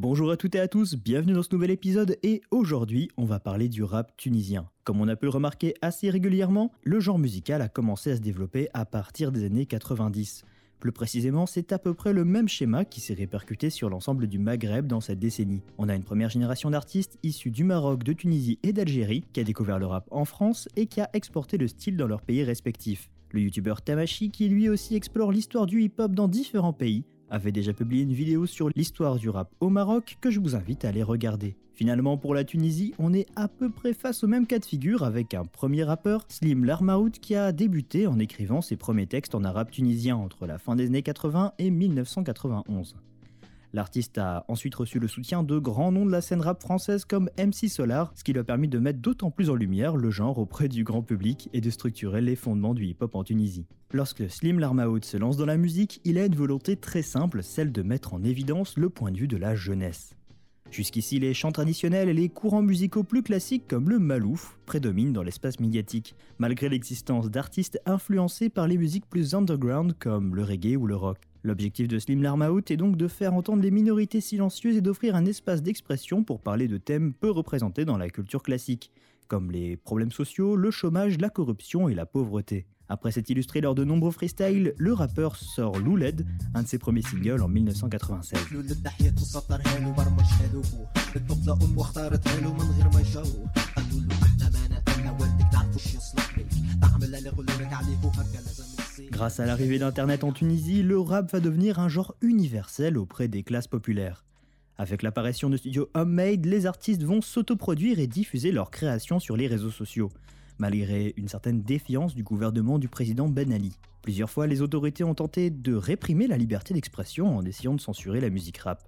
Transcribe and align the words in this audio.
Bonjour 0.00 0.30
à 0.30 0.36
toutes 0.36 0.54
et 0.54 0.60
à 0.60 0.68
tous, 0.68 0.94
bienvenue 0.94 1.32
dans 1.32 1.42
ce 1.42 1.52
nouvel 1.52 1.72
épisode 1.72 2.18
et 2.22 2.40
aujourd'hui 2.52 3.08
on 3.16 3.24
va 3.24 3.40
parler 3.40 3.68
du 3.68 3.82
rap 3.82 4.16
tunisien. 4.16 4.70
Comme 4.84 5.00
on 5.00 5.08
a 5.08 5.16
pu 5.16 5.24
le 5.24 5.30
remarquer 5.30 5.74
assez 5.82 6.08
régulièrement, 6.08 6.70
le 6.84 7.00
genre 7.00 7.18
musical 7.18 7.60
a 7.62 7.68
commencé 7.68 8.12
à 8.12 8.16
se 8.16 8.20
développer 8.20 8.68
à 8.74 8.84
partir 8.86 9.32
des 9.32 9.42
années 9.44 9.66
90. 9.66 10.44
Plus 10.78 10.92
précisément, 10.92 11.46
c'est 11.46 11.72
à 11.72 11.80
peu 11.80 11.94
près 11.94 12.12
le 12.12 12.24
même 12.24 12.46
schéma 12.46 12.84
qui 12.84 13.00
s'est 13.00 13.14
répercuté 13.14 13.70
sur 13.70 13.90
l'ensemble 13.90 14.28
du 14.28 14.38
Maghreb 14.38 14.86
dans 14.86 15.00
cette 15.00 15.18
décennie. 15.18 15.64
On 15.78 15.88
a 15.88 15.96
une 15.96 16.04
première 16.04 16.30
génération 16.30 16.70
d'artistes 16.70 17.18
issus 17.24 17.50
du 17.50 17.64
Maroc, 17.64 18.04
de 18.04 18.12
Tunisie 18.12 18.60
et 18.62 18.72
d'Algérie 18.72 19.24
qui 19.32 19.40
a 19.40 19.44
découvert 19.44 19.80
le 19.80 19.86
rap 19.86 20.06
en 20.12 20.24
France 20.24 20.68
et 20.76 20.86
qui 20.86 21.00
a 21.00 21.10
exporté 21.12 21.58
le 21.58 21.66
style 21.66 21.96
dans 21.96 22.06
leurs 22.06 22.22
pays 22.22 22.44
respectifs. 22.44 23.10
Le 23.32 23.40
youtubeur 23.40 23.82
Tamashi 23.82 24.30
qui 24.30 24.48
lui 24.48 24.68
aussi 24.68 24.94
explore 24.94 25.32
l'histoire 25.32 25.66
du 25.66 25.82
hip-hop 25.82 26.12
dans 26.12 26.28
différents 26.28 26.72
pays 26.72 27.04
avait 27.30 27.52
déjà 27.52 27.72
publié 27.72 28.02
une 28.02 28.12
vidéo 28.12 28.46
sur 28.46 28.70
l'histoire 28.74 29.16
du 29.16 29.28
rap 29.28 29.50
au 29.60 29.68
Maroc 29.68 30.18
que 30.20 30.30
je 30.30 30.40
vous 30.40 30.54
invite 30.54 30.84
à 30.84 30.88
aller 30.88 31.02
regarder. 31.02 31.56
Finalement, 31.74 32.16
pour 32.16 32.34
la 32.34 32.42
Tunisie, 32.42 32.92
on 32.98 33.12
est 33.12 33.26
à 33.36 33.46
peu 33.46 33.70
près 33.70 33.92
face 33.92 34.24
au 34.24 34.26
même 34.26 34.46
cas 34.46 34.58
de 34.58 34.64
figure 34.64 35.04
avec 35.04 35.32
un 35.34 35.44
premier 35.44 35.84
rappeur, 35.84 36.24
Slim 36.28 36.64
Larmaout, 36.64 37.12
qui 37.20 37.36
a 37.36 37.52
débuté 37.52 38.08
en 38.08 38.18
écrivant 38.18 38.60
ses 38.60 38.76
premiers 38.76 39.06
textes 39.06 39.36
en 39.36 39.44
arabe 39.44 39.70
tunisien 39.70 40.16
entre 40.16 40.46
la 40.46 40.58
fin 40.58 40.74
des 40.74 40.86
années 40.86 41.02
80 41.02 41.52
et 41.58 41.70
1991. 41.70 42.96
L'artiste 43.74 44.16
a 44.16 44.44
ensuite 44.48 44.74
reçu 44.74 44.98
le 44.98 45.08
soutien 45.08 45.42
de 45.42 45.58
grands 45.58 45.92
noms 45.92 46.06
de 46.06 46.10
la 46.10 46.22
scène 46.22 46.40
rap 46.40 46.62
française 46.62 47.04
comme 47.04 47.28
MC 47.38 47.68
Solar, 47.68 48.12
ce 48.14 48.24
qui 48.24 48.32
lui 48.32 48.40
a 48.40 48.44
permis 48.44 48.68
de 48.68 48.78
mettre 48.78 49.00
d'autant 49.00 49.30
plus 49.30 49.50
en 49.50 49.54
lumière 49.54 49.96
le 49.96 50.10
genre 50.10 50.38
auprès 50.38 50.68
du 50.68 50.84
grand 50.84 51.02
public 51.02 51.50
et 51.52 51.60
de 51.60 51.68
structurer 51.68 52.22
les 52.22 52.36
fondements 52.36 52.74
du 52.74 52.86
hip-hop 52.86 53.14
en 53.14 53.24
Tunisie. 53.24 53.66
Lorsque 53.92 54.28
Slim 54.30 54.58
Larmaout 54.58 55.04
se 55.04 55.18
lance 55.18 55.36
dans 55.36 55.46
la 55.46 55.58
musique, 55.58 56.00
il 56.04 56.18
a 56.18 56.24
une 56.24 56.34
volonté 56.34 56.76
très 56.76 57.02
simple, 57.02 57.42
celle 57.42 57.72
de 57.72 57.82
mettre 57.82 58.14
en 58.14 58.22
évidence 58.22 58.76
le 58.78 58.88
point 58.88 59.10
de 59.10 59.18
vue 59.18 59.28
de 59.28 59.36
la 59.36 59.54
jeunesse. 59.54 60.14
Jusqu'ici, 60.70 61.18
les 61.18 61.32
chants 61.32 61.52
traditionnels 61.52 62.10
et 62.10 62.14
les 62.14 62.28
courants 62.28 62.62
musicaux 62.62 63.02
plus 63.02 63.22
classiques 63.22 63.66
comme 63.66 63.88
le 63.88 63.98
malouf 63.98 64.58
prédominent 64.66 65.12
dans 65.12 65.22
l'espace 65.22 65.60
médiatique, 65.60 66.14
malgré 66.38 66.68
l'existence 66.68 67.30
d'artistes 67.30 67.80
influencés 67.86 68.50
par 68.50 68.66
les 68.66 68.76
musiques 68.76 69.08
plus 69.08 69.34
underground 69.34 69.94
comme 69.98 70.34
le 70.34 70.42
reggae 70.42 70.76
ou 70.76 70.86
le 70.86 70.96
rock. 70.96 71.18
L'objectif 71.48 71.88
de 71.88 71.98
Slim 71.98 72.22
Larmaout 72.22 72.70
est 72.70 72.76
donc 72.76 72.98
de 72.98 73.08
faire 73.08 73.32
entendre 73.32 73.62
les 73.62 73.70
minorités 73.70 74.20
silencieuses 74.20 74.76
et 74.76 74.82
d'offrir 74.82 75.16
un 75.16 75.24
espace 75.24 75.62
d'expression 75.62 76.22
pour 76.22 76.42
parler 76.42 76.68
de 76.68 76.76
thèmes 76.76 77.14
peu 77.14 77.30
représentés 77.30 77.86
dans 77.86 77.96
la 77.96 78.10
culture 78.10 78.42
classique, 78.42 78.92
comme 79.28 79.50
les 79.50 79.78
problèmes 79.78 80.12
sociaux, 80.12 80.56
le 80.56 80.70
chômage, 80.70 81.16
la 81.16 81.30
corruption 81.30 81.88
et 81.88 81.94
la 81.94 82.04
pauvreté. 82.04 82.66
Après 82.90 83.12
s'être 83.12 83.30
illustré 83.30 83.62
lors 83.62 83.74
de 83.74 83.82
nombreux 83.82 84.10
freestyles, 84.10 84.74
le 84.76 84.92
rappeur 84.92 85.36
sort 85.36 85.78
Louled, 85.78 86.26
un 86.52 86.64
de 86.64 86.68
ses 86.68 86.76
premiers 86.76 87.00
singles 87.00 87.40
en 87.40 87.48
1996. 87.48 88.38
Grâce 99.18 99.40
à 99.40 99.46
l'arrivée 99.46 99.80
d'Internet 99.80 100.22
en 100.22 100.30
Tunisie, 100.30 100.84
le 100.84 100.96
rap 100.96 101.32
va 101.32 101.40
devenir 101.40 101.80
un 101.80 101.88
genre 101.88 102.14
universel 102.20 102.96
auprès 102.96 103.26
des 103.26 103.42
classes 103.42 103.66
populaires. 103.66 104.24
Avec 104.76 105.02
l'apparition 105.02 105.50
de 105.50 105.56
studios 105.56 105.90
homemade, 105.94 106.46
les 106.46 106.66
artistes 106.66 107.02
vont 107.02 107.20
s'autoproduire 107.20 107.98
et 107.98 108.06
diffuser 108.06 108.52
leurs 108.52 108.70
créations 108.70 109.18
sur 109.18 109.36
les 109.36 109.48
réseaux 109.48 109.72
sociaux, 109.72 110.12
malgré 110.58 111.14
une 111.16 111.26
certaine 111.26 111.62
défiance 111.62 112.14
du 112.14 112.22
gouvernement 112.22 112.78
du 112.78 112.86
président 112.86 113.26
Ben 113.26 113.52
Ali. 113.52 113.76
Plusieurs 114.02 114.30
fois, 114.30 114.46
les 114.46 114.62
autorités 114.62 115.02
ont 115.02 115.16
tenté 115.16 115.50
de 115.50 115.74
réprimer 115.74 116.28
la 116.28 116.36
liberté 116.36 116.72
d'expression 116.72 117.36
en 117.36 117.44
essayant 117.44 117.74
de 117.74 117.80
censurer 117.80 118.20
la 118.20 118.30
musique 118.30 118.58
rap. 118.58 118.84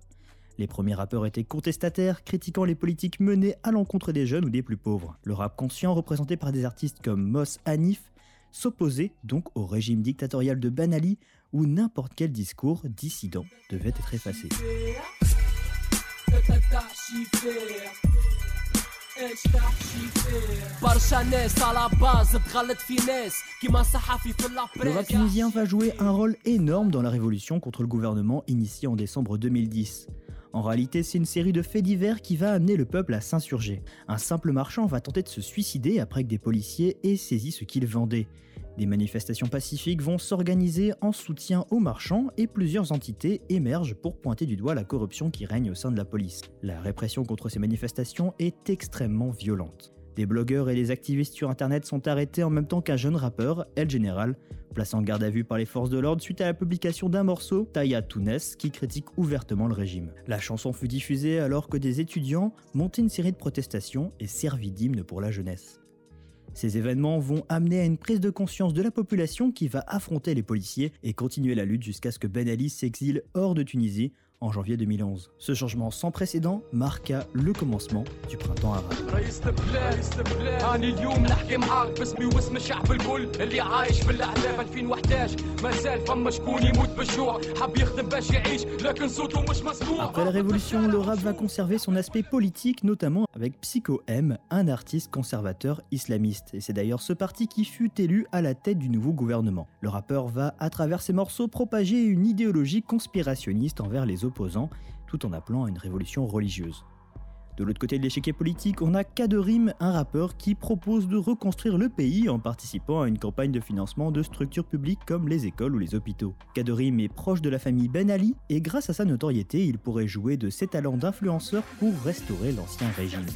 Les 0.59 0.69
premiers 0.69 0.95
rappeurs 0.95 1.27
étaient 1.27 1.43
contestataires, 1.43 2.23
critiquant 2.23 2.65
les 2.65 2.77
politiques 2.77 3.19
menées 3.19 3.57
à 3.65 3.73
l'encontre 3.73 4.13
des 4.13 4.29
jeunes 4.29 4.45
ou 4.45 4.51
des 4.51 4.63
plus 4.63 4.77
pauvres. 4.77 5.19
Le 5.25 5.35
rap 5.35 5.57
conscient, 5.57 5.93
représenté 5.93 6.37
par 6.37 6.53
des 6.53 6.65
artistes 6.65 6.99
comme 7.03 7.29
Moss 7.29 7.59
Hanif, 7.65 8.01
s'opposer 8.53 9.13
donc 9.25 9.47
au 9.57 9.67
régime 9.67 10.03
dictatorial 10.03 10.59
de 10.59 10.69
Ben 10.69 10.93
Ali 10.93 11.19
où 11.53 11.67
n'importe 11.67 12.13
quel 12.15 12.33
discours 12.33 12.83
dissident 12.85 13.45
devait 13.71 13.91
être 13.91 14.15
effacé. 14.15 14.49
Le 24.83 24.91
rap 24.91 25.07
tunisien 25.07 25.51
va 25.51 25.65
jouer 25.65 25.93
un 25.99 26.11
rôle 26.11 26.37
énorme 26.45 26.91
dans 26.91 27.03
la 27.03 27.11
révolution 27.11 27.61
contre 27.61 27.83
le 27.83 27.89
gouvernement 27.89 28.45
initiée 28.47 28.89
en 28.89 28.97
décembre 28.97 29.37
2010. 29.37 30.07
En 30.53 30.63
réalité, 30.63 31.03
c'est 31.03 31.19
une 31.19 31.25
série 31.25 31.53
de 31.53 31.63
faits 31.63 31.85
divers 31.85 32.21
qui 32.21 32.37
va 32.37 32.53
amener 32.53 32.77
le 32.77 32.85
peuple 32.85 33.15
à 33.15 33.21
s'insurger. 33.21 33.83
Un 34.09 34.19
simple 34.19 34.51
marchand 34.51 34.87
va 34.87 35.01
tenter 35.01 35.23
de 35.23 35.29
se 35.29 35.41
suicider 35.41 36.01
après 36.01 36.25
que 36.25 36.29
des 36.29 36.39
policiers 36.39 36.97
aient 37.05 37.17
saisi 37.17 37.53
ce 37.53 37.65
qu'il 37.65 37.87
vendait. 37.87 38.27
Des 38.77 38.87
manifestations 38.87 39.47
pacifiques 39.47 40.03
vont 40.03 40.19
s'organiser 40.19 40.93
en 41.01 41.13
soutien 41.13 41.67
aux 41.71 41.81
marchands 41.81 42.29
et 42.37 42.47
plusieurs 42.47 42.93
entités 42.93 43.43
émergent 43.49 43.95
pour 43.95 44.17
pointer 44.17 44.47
du 44.47 44.57
doigt 44.57 44.75
la 44.75 44.85
corruption 44.85 45.31
qui 45.31 45.45
règne 45.45 45.71
au 45.71 45.75
sein 45.75 45.93
de 45.93 45.97
la 45.97 46.05
police. 46.05 46.43
La 46.63 46.81
répression 46.81 47.25
contre 47.25 47.49
ces 47.49 47.59
manifestations 47.59 48.35
est 48.39 48.71
extrêmement 48.71 49.31
violente. 49.31 49.93
Des 50.21 50.27
blogueurs 50.27 50.69
et 50.69 50.75
des 50.75 50.91
activistes 50.91 51.33
sur 51.33 51.49
internet 51.49 51.87
sont 51.87 52.07
arrêtés 52.07 52.45
en 52.45 52.51
même 52.51 52.67
temps 52.67 52.83
qu'un 52.83 52.99
jeune 52.99 53.17
rappeur, 53.17 53.65
El 53.75 53.89
General, 53.89 54.37
placé 54.75 54.95
en 54.95 55.01
garde 55.01 55.23
à 55.23 55.31
vue 55.31 55.45
par 55.45 55.57
les 55.57 55.65
forces 55.65 55.89
de 55.89 55.99
l'ordre 55.99 56.21
suite 56.21 56.43
à 56.43 56.45
la 56.45 56.53
publication 56.53 57.09
d'un 57.09 57.23
morceau, 57.23 57.65
Taya 57.73 58.03
Tounes, 58.03 58.37
qui 58.59 58.71
critique 58.71 59.17
ouvertement 59.17 59.67
le 59.67 59.73
régime. 59.73 60.13
La 60.27 60.39
chanson 60.39 60.75
fut 60.75 60.89
diffusée 60.89 61.41
alors 61.41 61.71
que 61.71 61.79
des 61.79 62.03
étudiants 62.03 62.53
montaient 62.75 63.01
une 63.01 63.09
série 63.09 63.33
de 63.33 63.39
protestations 63.39 64.13
et 64.21 64.27
servit 64.27 64.73
d'hymne 64.73 65.05
pour 65.05 65.23
la 65.23 65.31
jeunesse. 65.31 65.81
Ces 66.53 66.77
événements 66.77 67.19
vont 67.19 67.47
amener 67.49 67.81
à 67.81 67.87
une 67.87 67.97
prise 67.97 68.21
de 68.21 68.29
conscience 68.29 68.75
de 68.75 68.83
la 68.83 68.91
population 68.91 69.53
qui 69.53 69.69
va 69.69 69.85
affronter 69.87 70.35
les 70.35 70.43
policiers 70.43 70.93
et 71.03 71.15
continuer 71.15 71.55
la 71.55 71.65
lutte 71.65 71.83
jusqu'à 71.83 72.13
ce 72.13 72.19
que 72.19 72.27
Ben 72.27 72.47
Ali 72.47 72.69
s'exile 72.69 73.23
hors 73.33 73.55
de 73.55 73.63
Tunisie 73.63 74.13
en 74.41 74.51
janvier 74.51 74.77
2011. 74.77 75.31
Ce 75.39 75.55
changement 75.55 75.91
sans 75.91 76.11
précédent 76.11 76.63
marqua 76.73 77.27
le 77.33 77.53
commencement 77.53 78.05
du 78.29 78.37
printemps 78.37 78.73
arabe. 78.73 78.93
Après 90.01 90.25
la 90.25 90.31
révolution, 90.31 90.89
le 90.89 90.99
rap 90.99 91.19
va 91.19 91.33
conserver 91.33 91.79
son 91.79 91.95
aspect 91.97 92.23
politique, 92.23 92.83
notamment 92.85 93.27
avec 93.35 93.61
Psycho 93.61 94.03
M, 94.07 94.39
un 94.51 94.69
artiste 94.69 95.11
conservateur 95.11 95.83
islamiste. 95.91 96.55
Et 96.55 96.61
c'est 96.61 96.73
d'ailleurs 96.73 97.03
ce 97.03 97.13
parti 97.13 97.47
qui 97.47 97.65
fut 97.65 97.91
élu 98.01 98.27
à 98.33 98.41
la 98.41 98.55
tête 98.55 98.79
du 98.79 98.89
nouveau 98.89 99.13
gouvernement. 99.13 99.69
Le 99.81 99.89
rappeur 99.89 100.29
va, 100.29 100.55
à 100.59 100.71
travers 100.71 101.03
ses 101.03 101.13
morceaux, 101.13 101.49
propager 101.49 102.03
une 102.03 102.27
idéologie 102.27 102.83
conspirationniste 102.83 103.81
envers 103.81 104.07
les 104.07 104.25
opposants, 104.25 104.30
tout 105.07 105.27
en 105.27 105.33
appelant 105.33 105.65
à 105.65 105.69
une 105.69 105.79
révolution 105.79 106.27
religieuse. 106.27 106.85
De 107.61 107.65
l'autre 107.67 107.79
côté 107.79 107.99
de 107.99 108.03
l'échiquier 108.03 108.33
politique, 108.33 108.81
on 108.81 108.95
a 108.95 109.05
Kaderim, 109.05 109.75
un 109.81 109.93
rappeur 109.93 110.39
qui 110.39 110.55
propose 110.55 111.09
de 111.09 111.19
reconstruire 111.19 111.77
le 111.77 111.91
pays 111.91 112.31
en 112.31 112.39
participant 112.39 113.03
à 113.03 113.07
une 113.07 113.19
campagne 113.19 113.53
de 113.53 113.61
financement 113.61 114.11
de 114.11 114.23
structures 114.23 114.65
publiques 114.65 115.01
comme 115.07 115.29
les 115.29 115.45
écoles 115.45 115.75
ou 115.75 115.79
les 115.79 115.95
hôpitaux. 115.95 116.35
Kaderim 116.55 117.01
est 117.01 117.13
proche 117.13 117.43
de 117.43 117.51
la 117.51 117.59
famille 117.59 117.89
Ben 117.89 118.11
Ali 118.11 118.35
et 118.49 118.63
grâce 118.63 118.89
à 118.89 118.95
sa 118.95 119.05
notoriété, 119.05 119.67
il 119.67 119.79
pourrait 119.79 120.09
jouer 120.09 120.39
de 120.39 120.49
ses 120.49 120.69
talents 120.69 120.97
d'influenceur 120.97 121.63
pour 121.79 121.93
restaurer 122.03 122.53
l'ancien 122.53 122.89
régime. 122.97 123.27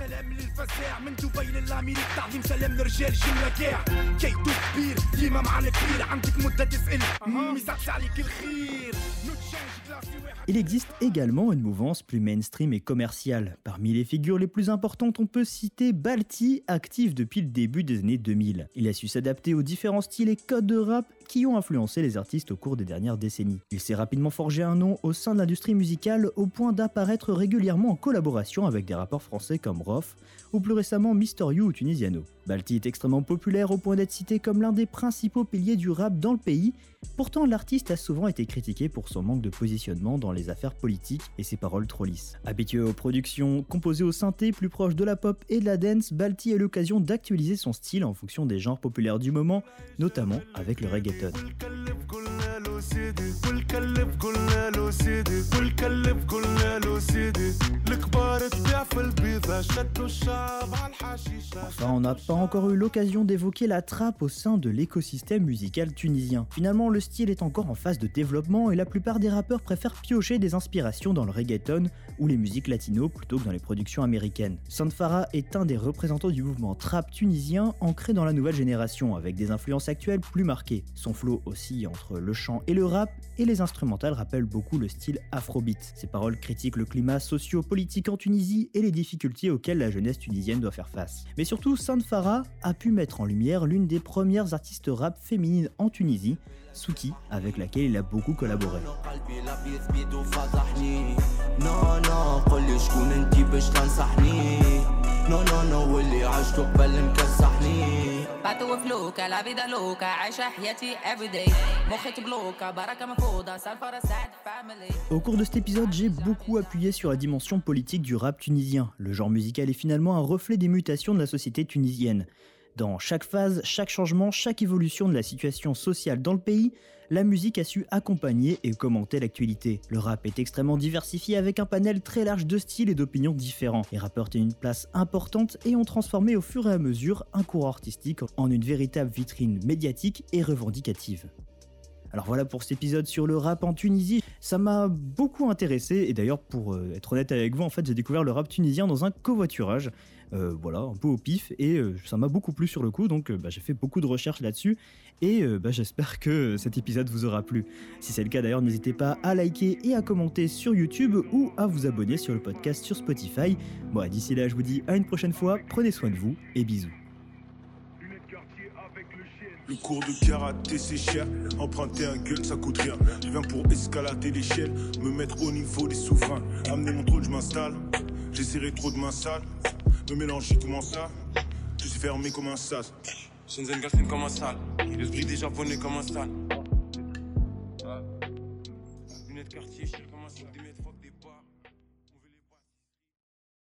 Il 10.47 10.59
existe 10.59 10.89
également 11.01 11.53
une 11.53 11.63
mouvance 11.63 12.03
plus 12.03 12.21
mainstream 12.21 12.73
et 12.75 12.81
commerciale. 12.81 13.57
Parmi 13.65 13.95
les 13.95 14.05
figures 14.15 14.39
les 14.39 14.47
plus 14.47 14.71
importantes, 14.71 15.19
on 15.19 15.27
peut 15.27 15.43
citer 15.43 15.93
Balti, 15.93 16.63
actif 16.69 17.17
depuis 17.17 17.41
le 17.41 17.49
début 17.49 17.83
des 17.83 17.99
années 17.99 18.17
2000. 18.17 18.69
Il 18.77 18.87
a 18.87 18.93
su 18.93 19.09
s'adapter 19.09 19.55
aux 19.55 19.65
différents 19.65 20.03
styles 20.03 20.29
et 20.29 20.37
codes 20.37 20.67
de 20.67 20.77
rap 20.77 21.13
qui 21.27 21.47
ont 21.47 21.57
influencé 21.57 22.01
les 22.01 22.17
artistes 22.17 22.53
au 22.53 22.57
cours 22.57 22.77
des 22.77 22.85
dernières 22.85 23.19
décennies. 23.19 23.59
Il 23.73 23.81
s'est 23.81 23.97
rapidement 23.97 24.31
forgé 24.31 24.63
un 24.63 24.77
nom 24.77 24.99
au 25.03 25.13
sein 25.13 25.35
de 25.35 25.41
l'industrie 25.41 25.75
musicale 25.75 26.31
au 26.37 26.47
point 26.47 26.73
d'apparaître 26.73 27.33
régulièrement 27.33 27.91
en 27.91 27.97
collaboration 27.97 28.67
avec 28.67 28.85
des 28.85 28.95
rappeurs 28.95 29.21
français 29.21 29.59
comme 29.59 29.83
Rof 29.83 30.15
ou 30.53 30.61
plus 30.61 30.75
récemment 30.75 31.13
Mister 31.13 31.47
You 31.51 31.65
ou 31.65 31.73
Tunisiano. 31.73 32.23
Balti 32.47 32.77
est 32.77 32.87
extrêmement 32.87 33.23
populaire 33.23 33.71
au 33.71 33.79
point 33.79 33.97
d'être 33.97 34.13
cité 34.13 34.39
comme 34.39 34.61
l'un 34.61 34.73
des 34.73 34.87
principaux 34.87 35.45
piliers 35.45 35.77
du 35.77 35.91
rap 35.91 36.19
dans 36.19 36.33
le 36.33 36.39
pays, 36.39 36.75
pourtant 37.17 37.47
l'artiste 37.47 37.91
a 37.91 37.97
souvent 37.97 38.29
été 38.29 38.45
critiqué 38.45 38.89
pour 38.89 39.09
son 39.09 39.23
manque 39.23 39.41
de 39.41 39.51
positionnement 39.51 40.19
dans 40.19 40.33
les 40.33 40.51
affaires 40.51 40.75
politiques 40.75 41.23
et 41.39 41.43
ses 41.43 41.57
paroles 41.57 41.87
trop 41.87 42.05
lisses. 42.05 42.35
Habitué 42.45 42.81
aux 42.81 42.93
productions 42.93 43.63
composées 43.63 44.05
au 44.05 44.13
synthé 44.13 44.53
plus 44.53 44.69
proches 44.69 44.95
de 44.95 45.05
la 45.05 45.17
pop 45.17 45.43
et 45.49 45.61
de 45.61 45.65
la 45.65 45.77
dance, 45.77 46.13
Balti 46.13 46.53
a 46.53 46.59
l'occasion 46.59 47.01
d'actualiser 47.01 47.57
son 47.57 47.73
style 47.73 48.05
en 48.05 48.13
fonction 48.15 48.45
des 48.45 48.59
genres 48.59 48.81
populaires 48.81 49.19
du 49.19 49.33
moment, 49.33 49.63
notamment 49.99 50.41
avec 50.55 50.81
le 50.81 50.89
reggaeton. 50.89 51.33
Enfin, 61.67 61.91
on 61.91 62.01
n'a 62.01 62.15
pas 62.15 62.33
encore 62.33 62.71
eu 62.71 62.77
l'occasion 62.77 63.27
d'évoquer 63.27 63.67
la 63.67 63.83
trappe 63.83 64.23
au 64.23 64.29
sein 64.29 64.57
de 64.57 64.71
l'écosystème 64.71 65.45
musical 65.45 65.93
tunisien. 65.93 66.47
Finalement, 66.51 66.89
le 66.89 66.99
style 66.99 67.29
est 67.29 67.43
encore 67.43 67.69
en 67.69 67.75
phase 67.75 67.99
de 67.99 68.07
développement 68.07 68.71
et 68.71 68.77
la 68.77 68.87
plupart 68.87 69.21
des 69.21 69.29
rappeurs 69.29 69.61
préfèrent 69.61 70.01
piocher 70.01 70.39
des 70.39 70.55
inspirations 70.55 71.13
dans 71.13 71.27
le 71.27 71.31
reggaeton 71.31 71.85
ou 72.19 72.27
les 72.27 72.39
musiques 72.39 72.69
latino 72.69 73.11
plutôt 73.11 73.39
que 73.39 73.45
dans 73.45 73.51
les 73.51 73.59
productions 73.59 74.03
américaines. 74.03 74.57
Sandfara 74.69 75.27
est 75.35 75.57
un 75.57 75.67
des 75.67 75.77
représentants 75.77 76.31
du 76.31 76.43
mouvement 76.43 76.75
trap 76.75 77.11
tunisien 77.11 77.75
ancré 77.81 78.15
dans 78.15 78.25
la 78.25 78.33
nouvelle 78.33 78.57
génération 78.57 79.15
avec 79.15 79.35
des 79.35 79.51
influences 79.51 79.91
actuelles 79.91 80.21
plus 80.21 80.45
marquées. 80.45 80.85
Son 80.95 81.13
flow 81.13 81.43
aussi 81.45 81.87
entre 81.87 82.19
le 82.19 82.33
chant 82.33 82.63
et 82.67 82.73
le 82.73 82.87
rap 82.87 83.11
et 83.37 83.45
les 83.45 83.61
instrumentales 83.61 84.15
rappellent 84.15 84.45
beaucoup 84.45 84.79
le 84.79 84.89
style 84.89 85.19
afrobeat. 85.33 85.93
Ses 85.95 86.07
paroles 86.07 86.39
critiquent 86.39 86.77
le 86.77 86.87
climat 86.87 87.21
socio-politique 87.21 88.09
en 88.09 88.17
Tunisie 88.17 88.71
et 88.73 88.81
les 88.81 88.91
difficultés 88.91 89.34
auxquelles 89.51 89.79
la 89.79 89.91
jeunesse 89.91 90.19
tunisienne 90.19 90.61
doit 90.61 90.71
faire 90.71 90.89
face. 90.89 91.25
Mais 91.37 91.45
surtout, 91.45 91.77
Sandfara 91.77 92.43
a 92.63 92.75
pu 92.75 92.91
mettre 92.91 93.21
en 93.21 93.25
lumière 93.25 93.67
l'une 93.67 93.87
des 93.87 94.01
premières 94.01 94.55
artistes 94.55 94.89
rap 94.89 95.19
féminines 95.21 95.71
en 95.79 95.91
Tunisie, 95.91 96.37
Souki, 96.73 97.13
avec 97.31 97.59
laquelle 97.59 97.85
il 97.85 97.97
a 97.97 98.03
beaucoup 98.03 98.35
collaboré. 98.35 98.81
Au 115.11 115.21
cours 115.21 115.39
de 115.39 115.45
cet 115.45 115.57
épisode, 115.57 115.91
j'ai 115.91 116.11
beaucoup 116.11 116.59
appuyé 116.59 116.93
sur 116.93 117.09
la 117.09 117.17
dimension 117.17 117.61
politique 117.61 118.03
du 118.03 118.17
rap 118.17 118.39
tunisien. 118.39 118.93
Le 118.99 119.13
genre 119.13 119.31
musical 119.31 119.71
est 119.71 119.75
finalement 119.75 120.17
un 120.17 120.21
reflet 120.21 120.59
des 120.59 120.69
mutations 120.69 121.15
de 121.15 121.21
la 121.21 121.27
société 121.27 121.65
tunisienne. 121.65 122.27
Dans 122.77 122.99
chaque 122.99 123.23
phase, 123.23 123.61
chaque 123.63 123.89
changement, 123.89 124.33
chaque 124.33 124.61
évolution 124.61 125.09
de 125.09 125.15
la 125.15 125.23
situation 125.23 125.75
sociale 125.75 126.21
dans 126.21 126.33
le 126.33 126.41
pays, 126.41 126.73
la 127.09 127.23
musique 127.23 127.59
a 127.59 127.65
su 127.65 127.87
accompagner 127.93 128.59
et 128.65 128.73
commenter 128.73 129.21
l'actualité. 129.21 129.81
Le 129.91 130.01
rap 130.01 130.27
est 130.27 130.41
extrêmement 130.41 130.77
diversifié 130.77 131.37
avec 131.37 131.61
un 131.61 131.67
panel 131.67 132.01
très 132.01 132.25
large 132.25 132.47
de 132.47 132.59
styles 132.59 132.91
et 132.91 132.97
d'opinions 132.97 133.33
différents. 133.33 133.83
Les 133.93 133.99
rappeurs 133.99 134.29
tiennent 134.29 134.47
une 134.47 134.55
place 134.55 134.89
importante 134.93 135.57
et 135.65 135.77
ont 135.77 135.85
transformé 135.85 136.35
au 136.35 136.41
fur 136.41 136.69
et 136.69 136.73
à 136.73 136.79
mesure 136.79 137.25
un 137.33 137.45
courant 137.45 137.69
artistique 137.69 138.21
en 138.37 138.51
une 138.51 138.65
véritable 138.65 139.11
vitrine 139.11 139.61
médiatique 139.65 140.25
et 140.33 140.43
revendicative. 140.43 141.27
Alors 142.15 142.27
voilà 142.27 142.45
pour 142.45 142.63
cet 142.63 142.71
épisode 142.71 143.09
sur 143.09 143.27
le 143.27 143.37
rap 143.37 143.65
en 143.65 143.75
Tunisie. 143.75 144.23
Ça 144.39 144.57
m'a 144.57 144.87
beaucoup 144.87 145.51
intéressé 145.51 146.07
et 146.09 146.15
d'ailleurs 146.15 146.39
pour 146.39 146.73
euh, 146.75 146.93
être 146.95 147.13
honnête 147.13 147.33
avec 147.33 147.57
vous, 147.57 147.65
en 147.65 147.71
fait 147.71 147.85
j'ai 147.85 147.95
découvert 147.95 148.23
le 148.23 148.31
rap 148.31 148.49
tunisien 148.49 148.87
dans 148.87 149.05
un 149.05 149.11
covoiturage. 149.11 149.91
Euh, 150.33 150.55
voilà, 150.63 150.79
un 150.79 150.95
peu 150.95 151.09
au 151.09 151.17
pif 151.17 151.53
et 151.59 151.77
euh, 151.77 151.97
ça 152.05 152.17
m'a 152.17 152.29
beaucoup 152.29 152.53
plu 152.53 152.69
sur 152.69 152.85
le 152.85 152.93
coup 152.93 153.09
donc 153.09 153.33
bah, 153.33 153.51
j'ai 153.51 153.61
fait 153.61 153.75
beaucoup 153.75 154.01
de 154.01 154.07
recherches 154.07 154.41
là-dessus 154.41 154.79
et 155.23 155.45
bah, 155.59 155.73
j'espère 155.73 156.21
que 156.21 156.57
cet 156.57 156.79
épisode 156.79 157.09
vous 157.11 157.25
aura 157.25 157.43
plu. 157.43 157.67
Si 157.99 158.13
c'est 158.13 158.23
le 158.23 158.29
cas 158.29 158.43
d'ailleurs, 158.43 158.63
n'hésitez 158.63 158.93
pas 158.93 159.19
à 159.25 159.35
liker 159.35 159.79
et 159.83 159.97
à 159.97 160.03
commenter 160.03 160.47
sur 160.47 160.73
YouTube 160.73 161.17
ou 161.33 161.51
à 161.57 161.67
vous 161.67 161.85
abonner 161.85 162.17
sur 162.17 162.33
le 162.33 162.41
podcast 162.41 162.85
sur 162.85 162.95
Spotify. 162.95 163.57
Bon, 163.93 164.09
d'ici 164.09 164.37
là, 164.37 164.47
je 164.47 164.55
vous 164.55 164.63
dis 164.63 164.85
à 164.87 164.97
une 164.97 165.05
prochaine 165.05 165.33
fois, 165.33 165.59
prenez 165.69 165.91
soin 165.91 166.11
de 166.11 166.17
vous 166.17 166.37
et 166.55 166.63
bisous. 166.63 167.04
Le 169.67 169.77
cours 169.77 170.01
de 170.01 170.27
karaté 170.27 170.79
c'est 170.79 170.97
cher, 170.97 171.27
emprunter 171.59 172.07
un 172.07 172.17
gueule 172.17 172.45
ça 172.45 172.57
coûte 172.57 172.79
rien. 172.79 172.97
Je 173.23 173.31
viens 173.31 173.43
pour 173.43 173.65
escalader 173.71 174.31
l'échelle, 174.31 174.73
me 175.01 175.11
mettre 175.11 175.43
au 175.43 175.51
niveau 175.51 175.89
des 175.89 175.95
souverains. 175.95 176.43
Amener 176.71 176.93
mon 176.93 177.05
trône, 177.05 177.25
je 177.25 177.31
m'installe, 177.31 177.75
j'essaierai 178.33 178.73
trop 178.73 178.91
de 178.91 178.97
m'installer. 178.97 179.45
Me 180.11 180.17
mélanger 180.17 180.59
comment 180.61 180.83
ça, 180.83 181.11
je 181.81 181.89
suis 181.89 181.99
fermé 181.99 182.31
comme 182.31 182.49
un 182.49 182.57
sas. 182.57 182.93
Shenzhen 183.47 183.81
Gaskin 183.81 184.05
comme 184.05 184.23
un 184.23 184.29
sale, 184.29 184.57
le 184.79 185.37
japonais 185.37 185.77
comme 185.77 185.99
un 185.99 186.03
sale, 186.03 186.31